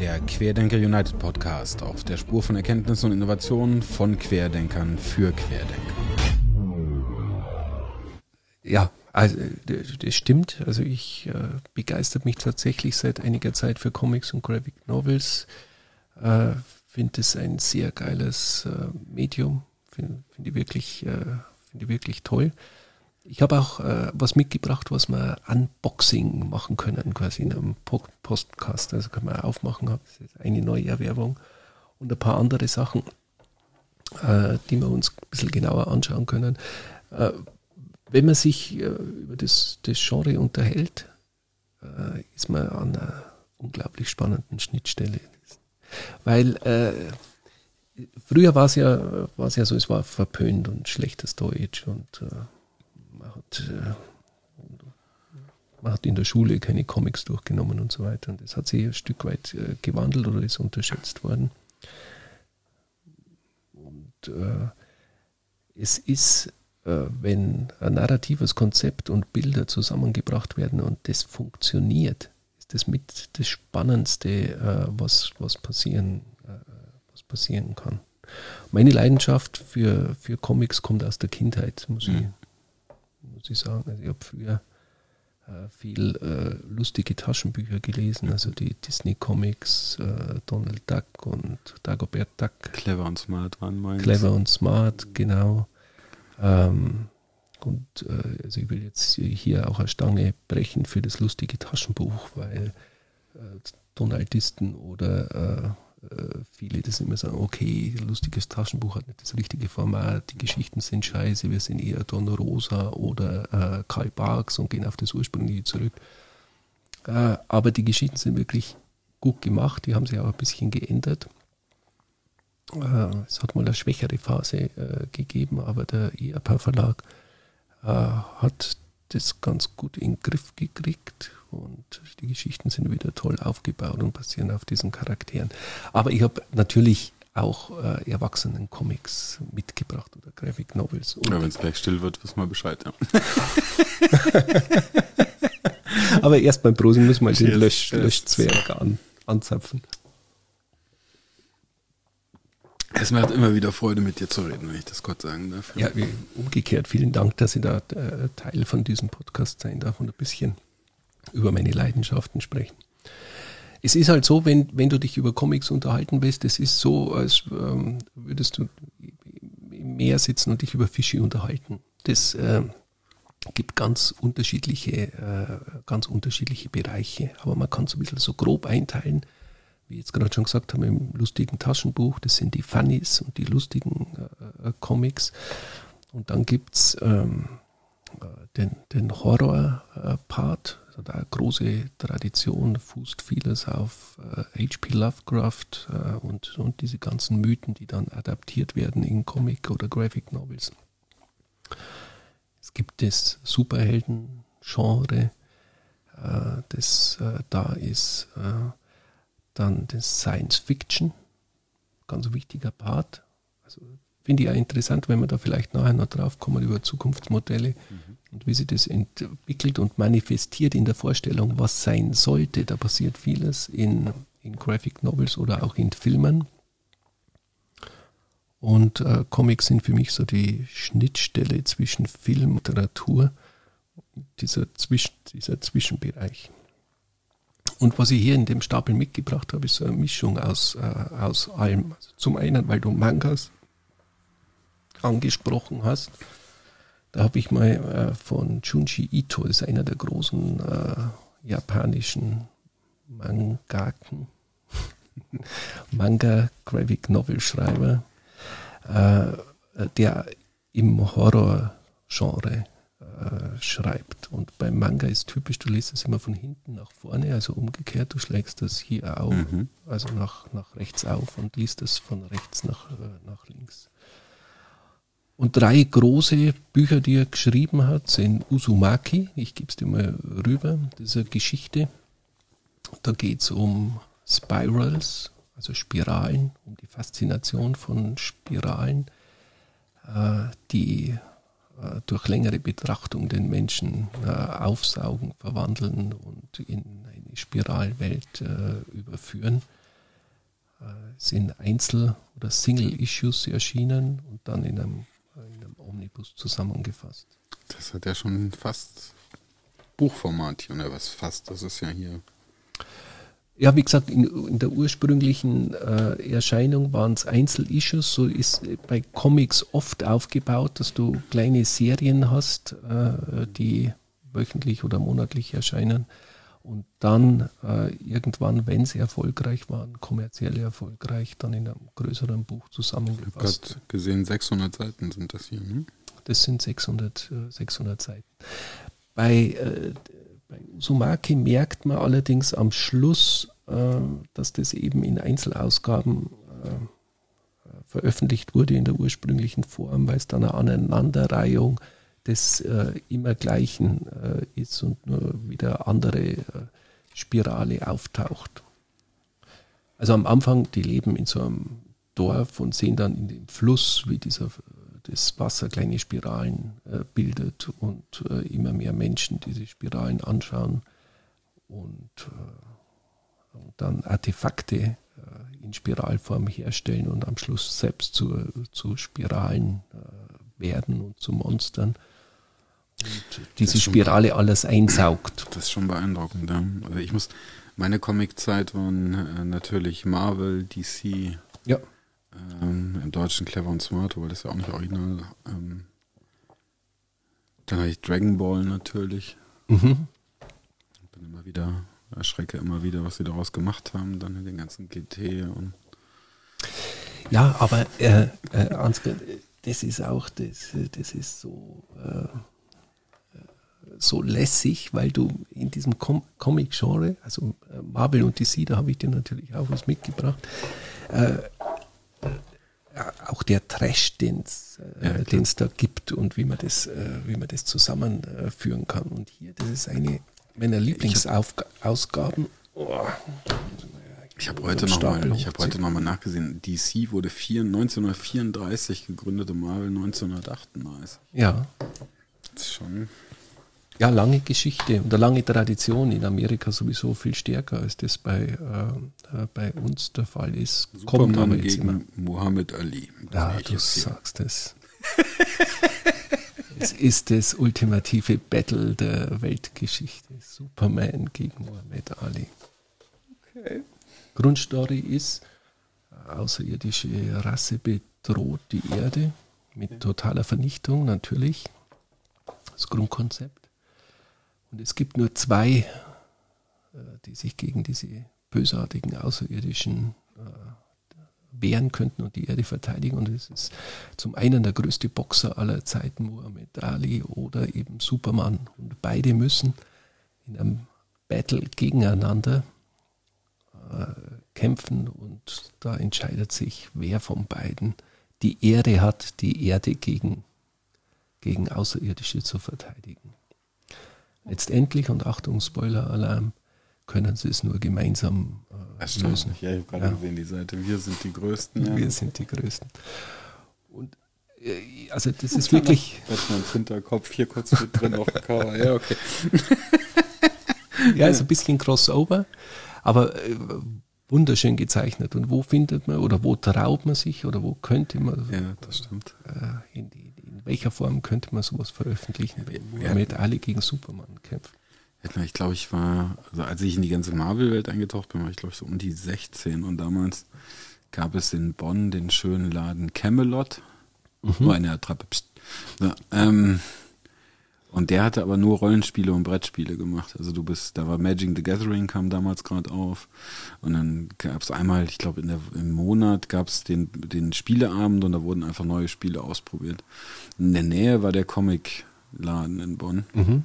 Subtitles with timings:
[0.00, 5.94] Der Querdenker United Podcast auf der Spur von Erkenntnissen und Innovationen von Querdenkern für Querdenker.
[8.62, 9.36] Ja, also
[9.66, 10.62] das stimmt.
[10.66, 15.46] Also ich äh, begeistert mich tatsächlich seit einiger Zeit für Comics und Graphic Novels.
[16.18, 16.52] Äh,
[16.86, 19.64] Finde es ein sehr geiles äh, Medium.
[19.90, 22.52] Finde find ich wirklich, äh, finde ich wirklich toll.
[23.24, 28.94] Ich habe auch äh, was mitgebracht, was wir Unboxing machen können, quasi in einem Podcast.
[28.94, 31.38] Also kann man aufmachen, das ist eine neue Erwerbung
[31.98, 33.02] und ein paar andere Sachen,
[34.22, 36.56] äh, die wir uns ein bisschen genauer anschauen können.
[37.10, 37.32] Äh,
[38.10, 41.06] wenn man sich äh, über das, das Genre unterhält,
[41.82, 43.24] äh, ist man an einer
[43.58, 45.20] unglaublich spannenden Schnittstelle.
[46.24, 46.92] Weil äh,
[48.24, 52.24] früher war es ja, ja so, es war verpönt und schlechtes Deutsch und
[55.82, 58.32] man hat, äh, in der Schule keine Comics durchgenommen und so weiter.
[58.32, 61.50] Und das hat sich ein Stück weit äh, gewandelt oder ist unterschätzt worden.
[63.72, 64.68] Und äh,
[65.74, 66.52] es ist,
[66.84, 73.30] äh, wenn ein narratives Konzept und Bilder zusammengebracht werden und das funktioniert, ist das mit
[73.38, 76.52] das Spannendste, äh, was, was, passieren, äh,
[77.12, 78.00] was passieren kann.
[78.70, 82.14] Meine Leidenschaft für, für Comics kommt aus der Kindheit, muss mhm.
[82.16, 82.39] ich
[83.22, 83.84] muss ich sagen.
[83.86, 84.60] Also ich habe früher
[85.46, 92.52] äh, viel äh, lustige Taschenbücher gelesen, also die Disney-Comics, äh, Donald Duck und Dagobert Duck.
[92.72, 94.02] Clever und Smart waren meins.
[94.02, 95.66] Clever und Smart, genau.
[96.40, 97.08] Ähm,
[97.64, 102.30] und äh, also ich will jetzt hier auch eine Stange brechen für das lustige Taschenbuch,
[102.34, 102.72] weil
[103.34, 103.58] äh,
[103.94, 105.70] Donaldisten oder äh,
[106.52, 111.04] viele das immer sagen, okay, lustiges Taschenbuch hat nicht das richtige Format, die Geschichten sind
[111.04, 115.64] scheiße, wir sind eher Don Rosa oder äh, Karl Barks und gehen auf das Ursprüngliche
[115.64, 115.92] zurück.
[117.06, 118.76] Äh, aber die Geschichten sind wirklich
[119.20, 121.28] gut gemacht, die haben sich auch ein bisschen geändert.
[122.74, 127.02] Äh, es hat mal eine schwächere Phase äh, gegeben, aber der ERPA Verlag
[127.82, 128.76] äh, hat
[129.08, 131.84] das ganz gut in den Griff gekriegt und
[132.20, 135.50] die Geschichten sind wieder toll aufgebaut und basieren auf diesen Charakteren.
[135.92, 141.16] Aber ich habe natürlich auch äh, Erwachsenen-Comics mitgebracht oder Graphic Novels.
[141.16, 142.84] Und ja, wenn es gleich still wird, wissen wir Bescheid.
[142.84, 142.92] Ja.
[146.22, 149.82] Aber erst beim Prosen müssen wir den Lösch, Löschzwerg an, anzapfen.
[152.92, 155.72] Es macht immer wieder Freude, mit dir zu reden, wenn ich das kurz sagen darf.
[155.76, 155.88] Ja,
[156.34, 160.14] umgekehrt, vielen Dank, dass ich da äh, Teil von diesem Podcast sein darf und ein
[160.18, 160.56] bisschen
[161.32, 162.76] über meine Leidenschaften sprechen.
[163.82, 167.12] Es ist halt so, wenn, wenn du dich über Comics unterhalten willst, es ist so,
[167.14, 168.68] als ähm, würdest du
[169.70, 171.80] im Meer sitzen und dich über Fische unterhalten.
[172.04, 172.62] Das äh,
[173.54, 178.66] gibt ganz unterschiedliche, äh, ganz unterschiedliche Bereiche, aber man kann es ein bisschen so grob
[178.66, 179.24] einteilen,
[179.88, 183.44] wie jetzt gerade schon gesagt habe, im lustigen Taschenbuch, das sind die Funnies und die
[183.44, 185.32] lustigen äh, äh Comics.
[186.12, 187.48] Und dann gibt es ähm,
[188.20, 188.26] äh,
[188.56, 194.90] den, den Horror-Part, hat eine große Tradition, fußt vieles auf H.P.
[194.90, 199.88] Äh, Lovecraft äh, und, und diese ganzen Mythen, die dann adaptiert werden in Comic oder
[199.88, 200.72] Graphic Novels.
[202.60, 205.30] Es gibt das Superhelden-Genre,
[206.16, 207.18] äh, das
[207.48, 208.28] da ist,
[209.54, 211.12] dann das Science Fiction,
[212.06, 213.22] ganz wichtiger Part.
[213.64, 213.80] Also
[214.22, 217.70] finde ich ja interessant, wenn wir da vielleicht nachher noch drauf kommen über Zukunftsmodelle.
[217.70, 222.64] Mhm und wie sich das entwickelt und manifestiert in der Vorstellung, was sein sollte.
[222.64, 224.12] Da passiert vieles in,
[224.42, 226.46] in Graphic Novels oder auch in Filmen.
[228.60, 233.32] Und äh, Comics sind für mich so die Schnittstelle zwischen Film und Literatur,
[234.38, 236.50] dieser, Zwisch dieser Zwischenbereich.
[237.78, 240.80] Und was ich hier in dem Stapel mitgebracht habe, ist so eine Mischung aus, äh,
[240.80, 241.92] aus allem.
[241.92, 243.50] Also zum einen, weil du Mangas
[245.00, 246.10] angesprochen hast,
[247.12, 252.48] da habe ich mal äh, von Junji Ito, das ist einer der großen äh, japanischen
[253.08, 254.28] Mangaken,
[255.90, 258.02] Manga Graphic Novel Schreiber,
[258.88, 260.26] äh, der
[260.72, 262.64] im Horror-Genre
[263.00, 264.32] äh, schreibt.
[264.32, 268.14] Und beim Manga ist typisch, du liest es immer von hinten nach vorne, also umgekehrt,
[268.14, 269.68] du schlägst das hier auf, mhm.
[269.86, 273.90] also nach, nach rechts auf und liest es von rechts nach, äh, nach links.
[275.40, 280.14] Und drei große Bücher, die er geschrieben hat, sind Uzumaki, ich gebe es dir mal
[280.46, 281.88] rüber, eine Geschichte.
[283.02, 289.06] Da geht es um Spirals, also Spiralen, um die Faszination von Spiralen,
[290.14, 291.16] äh, die
[291.80, 298.42] äh, durch längere Betrachtung den Menschen äh, aufsaugen, verwandeln und in eine Spiralwelt
[298.92, 299.62] überführen.
[301.16, 307.26] sind Einzel- oder Single-Issues erschienen und dann in einem, in einem Omnibus zusammengefasst.
[307.68, 309.14] Das hat ja schon fast
[309.96, 312.20] Buchformat hier, oder was fast, das ist ja hier.
[313.56, 318.14] Ja, wie gesagt, in, in der ursprünglichen äh, Erscheinung waren es Einzelissues.
[318.14, 323.92] So ist bei Comics oft aufgebaut, dass du kleine Serien hast, äh, die
[324.32, 326.06] wöchentlich oder monatlich erscheinen
[326.62, 332.68] und dann äh, irgendwann, wenn sie erfolgreich waren, kommerziell erfolgreich, dann in einem größeren Buch
[332.68, 333.66] zusammengefasst.
[333.66, 335.60] Ich habe gesehen, 600 Seiten sind das hier.
[335.60, 335.86] Ne?
[336.24, 338.28] Das sind 600, äh, 600 Seiten.
[339.14, 339.94] Bei, äh,
[340.48, 344.00] bei Usumaki merkt man allerdings am Schluss, äh,
[344.34, 346.30] dass das eben in Einzelausgaben
[346.64, 346.70] äh,
[347.86, 351.80] veröffentlicht wurde in der ursprünglichen Form, weil es dann eine Aneinanderreihung
[352.30, 356.44] des äh, Immergleichen äh, ist und nur wieder andere äh,
[357.12, 358.62] Spirale auftaucht.
[359.98, 361.80] Also am Anfang, die leben in so einem
[362.14, 364.48] Dorf und sehen dann in dem Fluss, wie dieser,
[365.02, 370.82] das Wasser kleine Spiralen äh, bildet und äh, immer mehr Menschen diese Spiralen anschauen
[371.68, 378.36] und, äh, und dann Artefakte äh, in Spiralform herstellen und am Schluss selbst zu,
[378.70, 381.96] zu Spiralen äh, werden und zu Monstern
[383.58, 385.46] diese Spirale alles einsaugt.
[385.50, 386.50] Das ist schon beeindruckend.
[386.50, 386.62] Ja.
[386.84, 387.28] Also ich muss,
[387.76, 391.78] meine Comic-Zeit waren äh, natürlich Marvel, DC, ja.
[392.62, 395.22] ähm, im Deutschen Clever und Smart, weil das ja auch nicht original.
[395.46, 395.84] Ähm,
[397.66, 399.36] dann hatte ich Dragon Ball natürlich.
[399.68, 400.08] Mhm.
[401.12, 404.88] Bin immer wieder, erschrecke immer wieder, was sie daraus gemacht haben, dann in den ganzen
[404.88, 405.74] GT und
[407.30, 409.14] ja, aber äh, äh, Ansgar,
[409.62, 412.26] das ist auch, das, das ist so, äh,
[414.00, 418.90] so lässig, weil du in diesem Com Comic-Genre, also äh, Marvel und DC, da habe
[418.90, 420.38] ich dir natürlich auch was mitgebracht,
[421.10, 421.38] äh,
[423.26, 427.36] auch der Trash, den es äh, ja, da gibt und wie man das, äh, wie
[427.36, 429.04] man das zusammenführen kann.
[429.04, 430.20] Und hier, das ist eine
[430.56, 432.46] meiner Lieblingsausgaben.
[432.74, 433.00] Oh.
[434.38, 436.62] Ich habe heute nochmal hab heute noch mal nachgesehen.
[436.62, 441.18] DC wurde 4, 1934 gegründet und Marvel 1938.
[441.32, 441.66] Ja.
[442.54, 443.08] Das ist schon
[444.00, 448.44] ja, lange Geschichte und eine lange Tradition in Amerika sowieso viel stärker, als das bei,
[448.44, 450.88] äh, bei uns der Fall ist.
[450.94, 452.00] Superman Kommt aber jetzt gegen immer.
[452.16, 453.12] Muhammad Ali.
[453.30, 454.74] Ja, du sagst es.
[456.78, 460.32] es ist das ultimative Battle der Weltgeschichte.
[460.40, 462.46] Superman gegen Muhammad Ali.
[463.54, 463.82] Okay.
[464.34, 465.42] Grundstory ist,
[466.26, 467.08] außerirdische
[467.44, 469.32] Rasse bedroht die Erde
[469.74, 471.64] mit totaler Vernichtung natürlich.
[472.72, 473.60] Das Grundkonzept.
[474.70, 475.86] Und es gibt nur zwei,
[476.92, 480.40] äh, die sich gegen diese bösartigen Außerirdischen äh,
[481.52, 483.18] wehren könnten und die Erde verteidigen.
[483.18, 483.72] Und es ist
[484.16, 488.60] zum einen der größte Boxer aller Zeiten, Muhammad Ali, oder eben Superman.
[488.76, 489.74] Und beide müssen
[490.46, 490.86] in einem
[491.28, 492.64] Battle gegeneinander
[493.90, 494.06] äh,
[494.54, 497.94] kämpfen und da entscheidet sich, wer von beiden
[498.42, 500.44] die Ehre hat, die Erde gegen,
[501.40, 503.34] gegen Außerirdische zu verteidigen.
[504.44, 506.52] Letztendlich, und Achtung, Spoiler-Alarm,
[507.06, 509.54] können sie es nur gemeinsam äh, lösen.
[509.60, 510.10] Ja, ich habe gerade ja.
[510.12, 511.84] gesehen, die Seite, wir sind die Größten.
[511.84, 511.96] Ja.
[511.96, 512.88] Wir sind die Größten.
[513.90, 514.16] Und
[514.60, 516.22] äh, also das ist wirklich...
[516.28, 518.76] Batmans Hinterkopf hier kurz mit drin auf dem Cover.
[518.76, 519.16] Ja, okay.
[521.16, 522.46] ja, ist ein bisschen Crossover,
[523.02, 523.56] aber äh,
[524.28, 525.34] wunderschön gezeichnet.
[525.34, 528.48] Und wo findet man oder wo traut man sich oder wo könnte man...
[528.52, 529.34] Ja, das stimmt.
[529.44, 530.32] Äh, in die
[530.70, 534.70] welcher Form könnte man sowas veröffentlichen, wenn ja, mit Ali gegen Superman kämpft?
[535.44, 538.56] Ich glaube, ich war, also als ich in die ganze Marvel-Welt eingetaucht bin, war ich
[538.56, 540.46] glaube ich so um die 16 und damals
[541.10, 543.82] gab es in Bonn den schönen Laden Camelot.
[544.42, 544.54] Mhm.
[544.60, 545.26] Nur eine Attrappe.
[545.98, 546.80] So, ähm,
[547.90, 550.36] und der hatte aber nur Rollenspiele und Brettspiele gemacht.
[550.38, 553.28] Also du bist, da war Magic the Gathering kam damals gerade auf.
[553.80, 558.32] Und dann gab es einmal, ich glaube, im Monat gab es den, den Spieleabend und
[558.32, 560.04] da wurden einfach neue Spiele ausprobiert.
[560.58, 563.24] In der Nähe war der Comicladen in Bonn.
[563.34, 563.64] Mhm.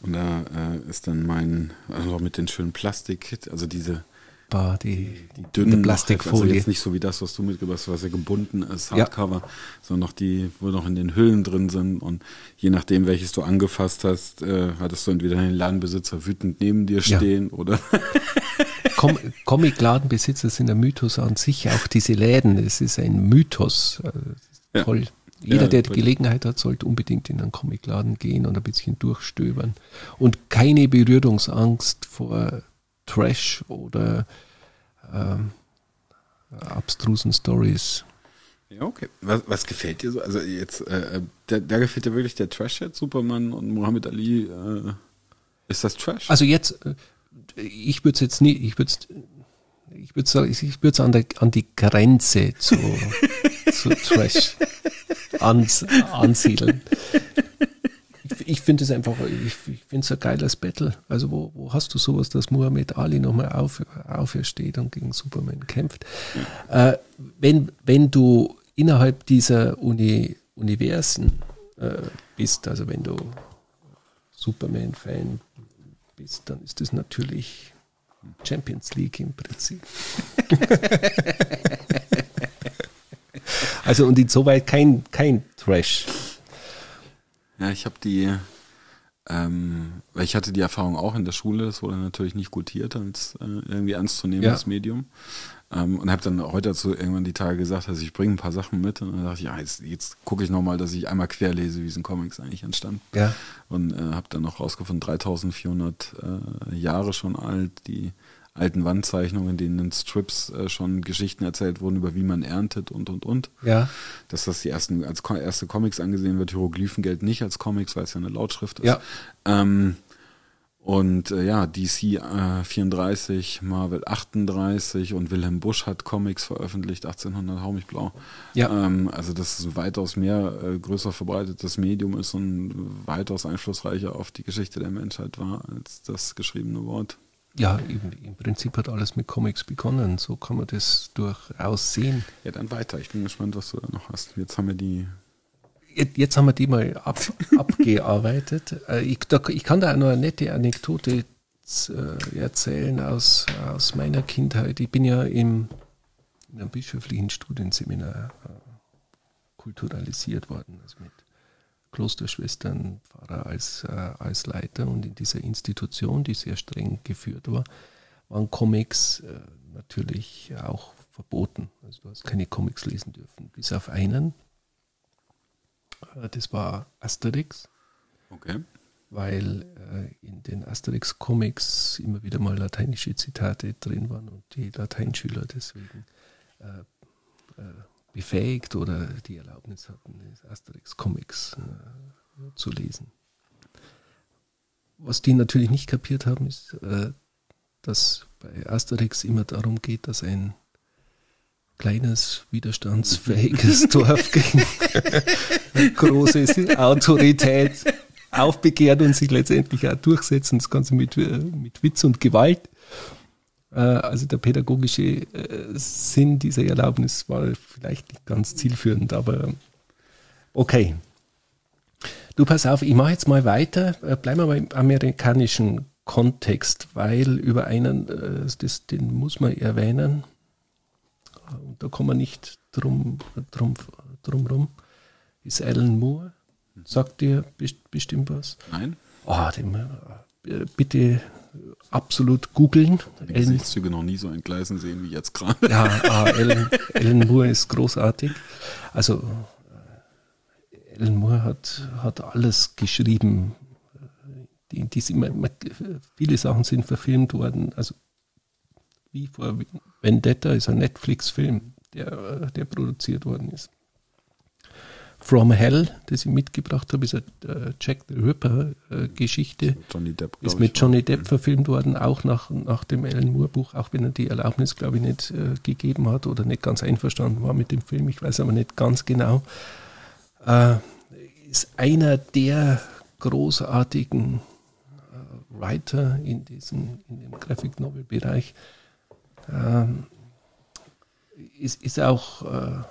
[0.00, 4.04] Und da äh, ist dann mein, also mit den schönen Plastik, also diese
[4.52, 6.42] Bar, die, die dünne Plastikfolie.
[6.42, 9.36] Also jetzt nicht so wie das, was du mitgebracht hast, was ja gebunden ist, Hardcover,
[9.36, 9.48] ja.
[9.80, 12.02] sondern noch die, wo noch in den Hüllen drin sind.
[12.02, 12.22] Und
[12.58, 17.00] je nachdem, welches du angefasst hast, äh, hattest du entweder den Ladenbesitzer wütend neben dir
[17.00, 17.58] stehen ja.
[17.58, 17.80] oder.
[18.96, 24.02] Com Comic-Ladenbesitzer sind ein Mythos an sich, auch diese Läden, es ist ein Mythos.
[24.74, 25.06] Äh, toll.
[25.40, 29.74] Jeder, der die Gelegenheit hat, sollte unbedingt in einen Comicladen gehen und ein bisschen durchstöbern.
[30.18, 32.62] Und keine Berührungsangst vor
[33.12, 34.26] Trash oder
[35.12, 35.50] ähm,
[36.50, 38.04] abstrusen Stories.
[38.70, 39.08] Ja, okay.
[39.20, 40.20] Was, was gefällt dir so?
[40.20, 44.44] Also jetzt, äh, da, da gefällt dir wirklich der Trash-Head, Superman und Muhammad Ali.
[44.44, 44.92] Äh,
[45.68, 46.30] ist das Trash?
[46.30, 46.94] Also jetzt, äh,
[47.60, 48.92] ich würde es jetzt nie, ich würde
[49.94, 52.76] ich würde sagen, ich würde es an, der, an die Grenze zu,
[53.72, 54.56] zu Trash
[55.38, 56.80] ans, ansiedeln.
[58.52, 59.14] Ich, finde es einfach,
[59.46, 60.94] ich, ich finde es ein geiles Battle.
[61.08, 65.66] Also wo, wo hast du sowas, dass Muhammad Ali nochmal auf, aufersteht und gegen Superman
[65.66, 66.04] kämpft?
[66.68, 66.98] Äh,
[67.40, 71.40] wenn, wenn du innerhalb dieser Uni, Universen
[71.78, 72.02] äh,
[72.36, 73.16] bist, also wenn du
[74.32, 75.40] Superman-Fan
[76.16, 77.72] bist, dann ist das natürlich
[78.44, 79.80] Champions League im Prinzip.
[83.86, 86.04] also und insoweit kein, kein Trash.
[87.62, 88.28] Ja, ich habe die,
[89.28, 92.96] ähm, weil ich hatte die Erfahrung auch in der Schule, das wurde natürlich nicht gutiert
[92.96, 94.68] als äh, irgendwie ernstzunehmendes ja.
[94.68, 95.04] Medium.
[95.70, 98.50] Ähm, und habe dann heute dazu irgendwann die Tage gesagt, also ich bringe ein paar
[98.50, 99.00] Sachen mit.
[99.00, 101.86] Und dann dachte ich, ja, jetzt, jetzt gucke ich nochmal, dass ich einmal querlese, wie
[101.86, 103.00] es in Comics eigentlich entstand.
[103.14, 103.32] Ja.
[103.68, 108.10] Und äh, habe dann noch rausgefunden, 3400 äh, Jahre schon alt, die
[108.54, 112.90] alten Wandzeichnungen, in denen in Strips äh, schon Geschichten erzählt wurden, über wie man erntet
[112.90, 113.50] und und und.
[113.62, 113.88] Ja.
[114.28, 116.50] Dass das die ersten als erste Comics angesehen wird.
[116.50, 118.86] Hieroglyphen gelten nicht als Comics, weil es ja eine Lautschrift ist.
[118.86, 119.00] Ja.
[119.46, 119.96] Ähm,
[120.84, 127.62] und äh, ja, DC äh, 34, Marvel 38 und Wilhelm Busch hat Comics veröffentlicht, 1800
[127.62, 128.12] Hau mich blau.
[128.54, 128.68] Ja.
[128.86, 132.74] Ähm, also das ist weitaus mehr äh, größer verbreitetes Medium ist und
[133.06, 137.16] weitaus einflussreicher auf die Geschichte der Menschheit war als das geschriebene Wort.
[137.58, 140.18] Ja, im, Prinzip hat alles mit Comics begonnen.
[140.18, 142.24] So kann man das durchaus sehen.
[142.44, 142.98] Ja, dann weiter.
[142.98, 144.36] Ich bin gespannt, was du da noch hast.
[144.36, 145.06] Jetzt haben wir die
[145.94, 147.20] Jetzt haben wir die mal ab,
[147.58, 148.80] abgearbeitet.
[148.88, 151.24] Äh, ich, da, ich, kann da noch eine nette Anekdote
[151.88, 154.80] äh, erzählen aus, aus meiner Kindheit.
[154.80, 155.68] Ich bin ja im,
[156.50, 158.48] in einem bischöflichen Studienseminar äh,
[159.56, 161.11] kulturalisiert worden, also mit
[161.92, 167.64] Klosterschwestern, Pfarrer als, als Leiter und in dieser Institution, die sehr streng geführt war,
[168.28, 169.22] waren Comics
[169.74, 171.70] natürlich auch verboten.
[171.82, 174.34] Also du hast keine Comics lesen dürfen, bis auf einen,
[176.16, 177.68] äh, das war Asterix.
[178.30, 178.64] Okay.
[179.10, 185.44] Weil äh, in den Asterix-Comics immer wieder mal lateinische Zitate drin waren und die Lateinschüler
[185.44, 186.06] deswegen
[186.60, 186.80] äh,
[187.60, 187.74] äh,
[188.12, 193.10] befähigt oder die Erlaubnis hatten, Asterix-Comics äh, zu lesen.
[194.98, 197.12] Was die natürlich nicht kapiert haben, ist, äh,
[197.82, 200.54] dass bei Asterix immer darum geht, dass ein
[201.78, 204.62] kleines, widerstandsfähiges Dorf gegen
[205.94, 207.72] große Autorität
[208.30, 210.58] aufbegehrt und sich letztendlich auch durchsetzen.
[210.58, 212.68] Das Ganze mit, äh, mit Witz und Gewalt.
[213.74, 219.48] Äh, also der pädagogische äh, Sinn dieser Erlaubnis war vielleicht nicht ganz zielführend, aber
[220.54, 220.94] okay.
[222.36, 223.92] Du pass auf, ich mache jetzt mal weiter.
[224.22, 228.06] Bleiben wir mal im amerikanischen Kontext, weil über einen,
[228.58, 230.24] das, den muss man erwähnen,
[231.60, 233.18] und da kommen wir nicht drum,
[233.50, 233.74] drum,
[234.22, 234.68] drum rum,
[235.44, 236.32] ist Alan Moore.
[236.84, 237.44] Sagt dir
[237.90, 238.56] bestimmt was?
[238.70, 238.96] Nein.
[239.26, 241.20] Oh, den, äh, bitte
[241.90, 242.98] absolut googeln.
[243.28, 245.68] Die Gesichtszüge noch nie so entgleisen sehen wie jetzt gerade.
[245.68, 248.32] Ja, ah, Alan, Alan Moore ist großartig.
[248.92, 249.22] Also
[250.72, 253.54] äh, Alan Moore hat, hat alles geschrieben.
[254.70, 255.02] Die, die,
[256.16, 257.74] viele Sachen sind verfilmt worden.
[257.74, 257.94] Also
[259.10, 259.58] wie vor
[260.00, 263.70] Vendetta ist ein Netflix-Film, der, der produziert worden ist.
[265.22, 269.76] From Hell, das ich mitgebracht habe, ist eine äh, Jack the Ripper-Geschichte.
[269.92, 273.92] Johnny Depp, ist mit Johnny Depp verfilmt worden, auch nach, nach dem Alan Moore-Buch, auch
[273.92, 277.54] wenn er die Erlaubnis, glaube ich, nicht äh, gegeben hat oder nicht ganz einverstanden war
[277.54, 278.08] mit dem Film.
[278.08, 279.42] Ich weiß aber nicht ganz genau.
[280.44, 280.74] Äh,
[281.48, 282.80] ist einer der
[283.20, 288.54] großartigen äh, Writer in, diesem, in dem Graphic Novel-Bereich
[289.48, 290.06] ähm,
[291.58, 292.82] ist, ist auch äh,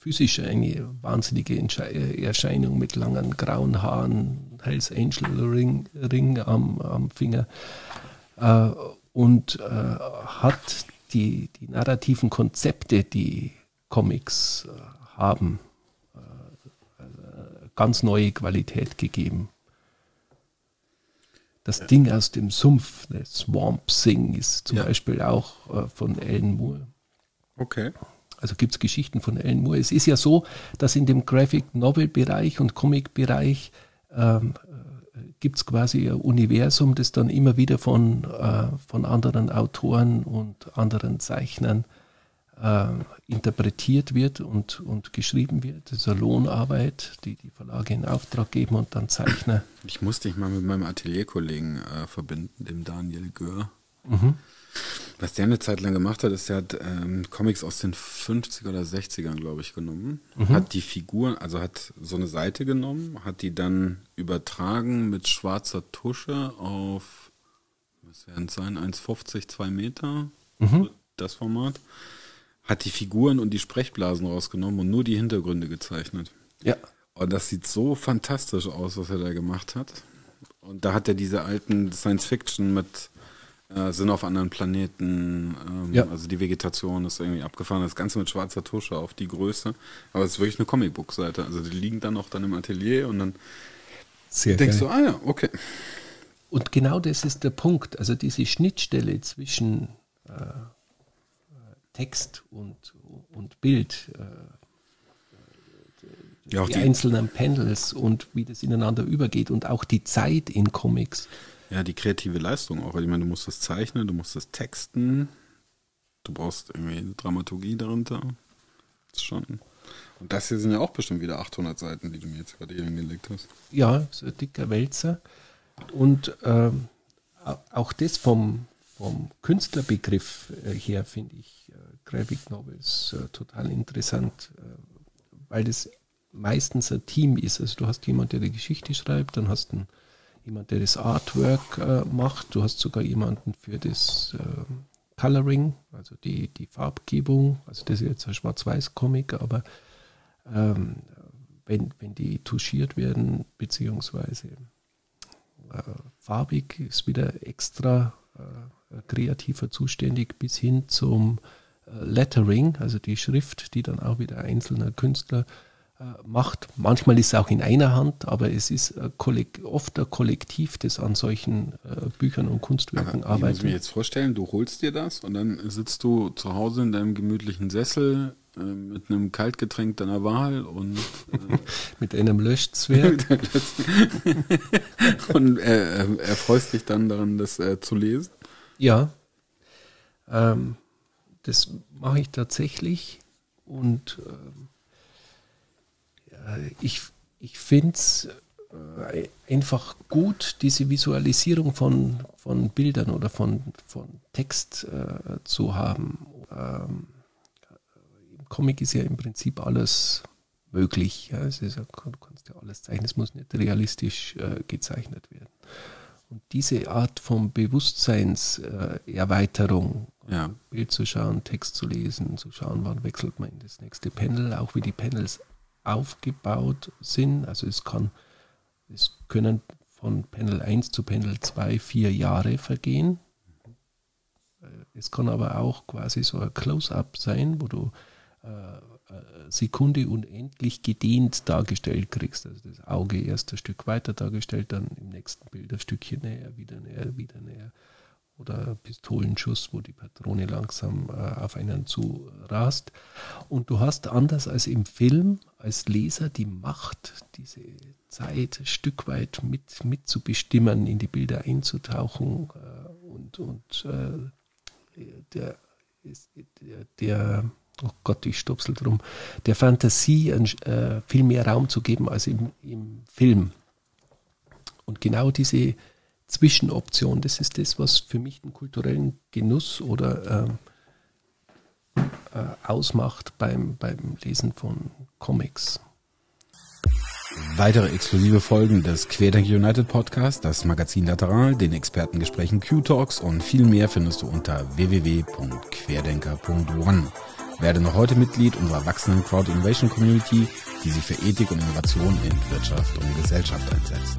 [0.00, 7.10] physisch eine wahnsinnige äh, Erscheinung mit langen grauen Haaren, Hells Angel Ring, Ring am, am
[7.10, 7.46] Finger
[8.36, 8.70] äh,
[9.12, 13.52] und äh, hat die, die narrativen Konzepte, die
[13.88, 15.60] Comics äh, haben,
[16.14, 17.02] äh,
[17.76, 19.50] ganz neue Qualität gegeben
[21.70, 24.84] das Ding aus dem Sumpf, der Swamp Thing, ist zum ja.
[24.84, 26.86] Beispiel auch äh, von Alan Moore.
[27.56, 27.92] Okay.
[28.40, 29.78] Also gibt es Geschichten von Alan Moore.
[29.78, 30.44] Es ist ja so,
[30.78, 33.72] dass in dem Graphic Novel Bereich und Comic Bereich
[34.14, 39.50] ähm, äh, gibt es quasi ein Universum, das dann immer wieder von, äh, von anderen
[39.50, 41.84] Autoren und anderen Zeichnern
[42.60, 42.88] äh,
[43.26, 45.90] interpretiert wird und, und geschrieben wird.
[45.90, 49.62] Das ist eine Lohnarbeit, die die Verlage in Auftrag geben und dann Zeichner.
[49.86, 53.70] Ich musste dich mal mit meinem Atelierkollegen äh, verbinden, dem Daniel Gör.
[54.08, 54.34] Mhm.
[55.18, 58.68] Was der eine Zeit lang gemacht hat, ist, er hat ähm, Comics aus den 50er
[58.68, 60.20] oder 60ern, glaube ich, genommen.
[60.36, 60.48] Mhm.
[60.48, 65.82] Hat die Figuren, also hat so eine Seite genommen, hat die dann übertragen mit schwarzer
[65.92, 67.30] Tusche auf,
[68.02, 70.88] was werden es sein, 1,50, 2 Meter, mhm.
[71.16, 71.78] das Format.
[72.64, 76.30] Hat die Figuren und die Sprechblasen rausgenommen und nur die Hintergründe gezeichnet.
[76.62, 76.76] Ja.
[77.12, 79.92] Und das sieht so fantastisch aus, was er da gemacht hat.
[80.60, 83.09] Und da hat er diese alten Science Fiction mit
[83.74, 85.54] äh, sind auf anderen Planeten.
[85.68, 86.08] Ähm, ja.
[86.08, 87.82] Also die Vegetation ist irgendwie abgefahren.
[87.82, 89.74] Das Ganze mit schwarzer Tusche auf die Größe.
[90.12, 91.44] Aber es ist wirklich eine Comicbook-Seite.
[91.44, 93.34] Also die liegen dann auch dann im Atelier und dann
[94.28, 94.88] Sehr denkst geil.
[94.88, 95.50] du, ah ja, okay.
[96.50, 97.98] Und genau das ist der Punkt.
[97.98, 99.88] Also diese Schnittstelle zwischen
[100.28, 100.32] äh,
[101.92, 102.76] Text und,
[103.32, 104.10] und Bild.
[104.18, 104.22] Äh,
[106.52, 110.72] ja, die, die, einzelnen Panels und wie das ineinander übergeht und auch die Zeit in
[110.72, 111.28] Comics.
[111.70, 112.96] Ja, die kreative Leistung auch.
[112.96, 115.28] Ich meine, du musst das zeichnen, du musst das texten,
[116.24, 118.20] du brauchst irgendwie eine Dramaturgie darunter.
[119.10, 119.60] Das ist schon.
[120.18, 122.74] Und das hier sind ja auch bestimmt wieder 800 Seiten, die du mir jetzt gerade
[122.74, 123.48] hier hingelegt hast.
[123.70, 125.20] Ja, so ein dicker Wälzer.
[125.92, 126.88] Und ähm,
[127.70, 131.74] auch das vom, vom Künstlerbegriff äh, her finde ich äh,
[132.04, 134.62] Graphic Novels äh, total interessant, äh,
[135.48, 135.88] weil das
[136.32, 137.60] meistens ein Team ist.
[137.60, 139.88] Also du hast jemanden, der die Geschichte schreibt, dann hast du einen
[140.44, 142.54] jemand, der das Artwork äh, macht.
[142.54, 144.64] Du hast sogar jemanden für das äh,
[145.16, 147.60] Coloring, also die, die Farbgebung.
[147.66, 149.62] Also das ist jetzt ein Schwarz-Weiß-Comic, aber
[150.52, 150.96] ähm,
[151.66, 154.48] wenn, wenn die touchiert werden, beziehungsweise
[155.72, 155.82] äh,
[156.18, 161.38] farbig, ist wieder extra äh, kreativer zuständig bis hin zum
[161.86, 165.69] äh, Lettering, also die Schrift, die dann auch wieder einzelner Künstler äh,
[166.24, 166.68] macht.
[166.76, 168.94] Manchmal ist es auch in einer Hand, aber es ist
[169.64, 173.58] oft ein Kollektiv, das an solchen äh, Büchern und Kunstwerken aber arbeitet.
[173.58, 176.82] Ich muss mir jetzt vorstellen, du holst dir das und dann sitzt du zu Hause
[176.82, 180.98] in deinem gemütlichen Sessel äh, mit einem Kaltgetränk deiner Wahl und
[182.00, 183.26] mit einem Löschzwerg
[185.34, 188.30] und äh, erfreust dich dann daran, das äh, zu lesen.
[188.78, 189.10] Ja,
[190.28, 190.76] ähm,
[191.42, 193.18] das mache ich tatsächlich
[193.64, 194.32] und äh,
[196.80, 197.00] ich,
[197.38, 198.28] ich finde es
[198.72, 206.26] äh, einfach gut, diese Visualisierung von, von Bildern oder von, von Text äh, zu haben.
[206.50, 207.08] Ähm,
[208.38, 210.22] Im Comic ist ja im Prinzip alles
[210.72, 211.30] möglich.
[211.32, 211.38] Ja.
[211.40, 215.48] Es ist ja, du kannst ja alles zeichnen, es muss nicht realistisch äh, gezeichnet werden.
[216.28, 220.50] Und diese Art von Bewusstseinserweiterung, äh, ja.
[220.70, 224.54] Bild zu schauen, Text zu lesen, zu schauen, wann wechselt man in das nächste Panel,
[224.54, 225.40] auch wie die Panels
[225.84, 227.46] aufgebaut sind.
[227.46, 228.10] Also es kann,
[228.88, 233.18] es können von Panel 1 zu Panel 2 vier Jahre vergehen.
[234.62, 237.92] Äh, es kann aber auch quasi so ein Close-up sein, wo du
[238.42, 238.80] äh, äh,
[239.50, 242.46] Sekunde unendlich gedehnt dargestellt kriegst.
[242.46, 246.56] Also das Auge erst ein Stück weiter dargestellt, dann im nächsten Bild ein Stückchen näher,
[246.56, 247.72] wieder näher, wieder näher
[248.40, 252.90] oder Pistolenschuss, wo die Patrone langsam äh, auf einen zu rast.
[253.48, 257.60] Und du hast anders als im Film als Leser die Macht, diese
[258.08, 264.30] Zeit ein Stück weit mit, mitzubestimmen, in die Bilder einzutauchen äh, und, und äh,
[265.34, 265.56] der,
[266.60, 267.50] der, der,
[267.82, 269.00] oh Gott, ich stopsel drum,
[269.46, 273.52] der Fantasie äh, viel mehr Raum zu geben als im, im Film.
[274.86, 275.74] Und genau diese
[276.30, 277.20] Zwischenoption.
[277.20, 280.48] Das ist das, was für mich den kulturellen Genuss oder
[281.96, 282.02] äh,
[282.34, 285.80] äh, ausmacht beim, beim Lesen von Comics.
[287.56, 293.64] Weitere exklusive Folgen des Querdenker United Podcast, das Magazin Lateral, den Expertengesprächen Q-Talks und viel
[293.64, 297.06] mehr findest du unter www.querdenker.one.
[297.60, 300.48] Werde noch heute Mitglied unserer wachsenden Crowd Innovation Community,
[300.82, 304.18] die sich für Ethik und Innovation in Wirtschaft und Gesellschaft einsetzt.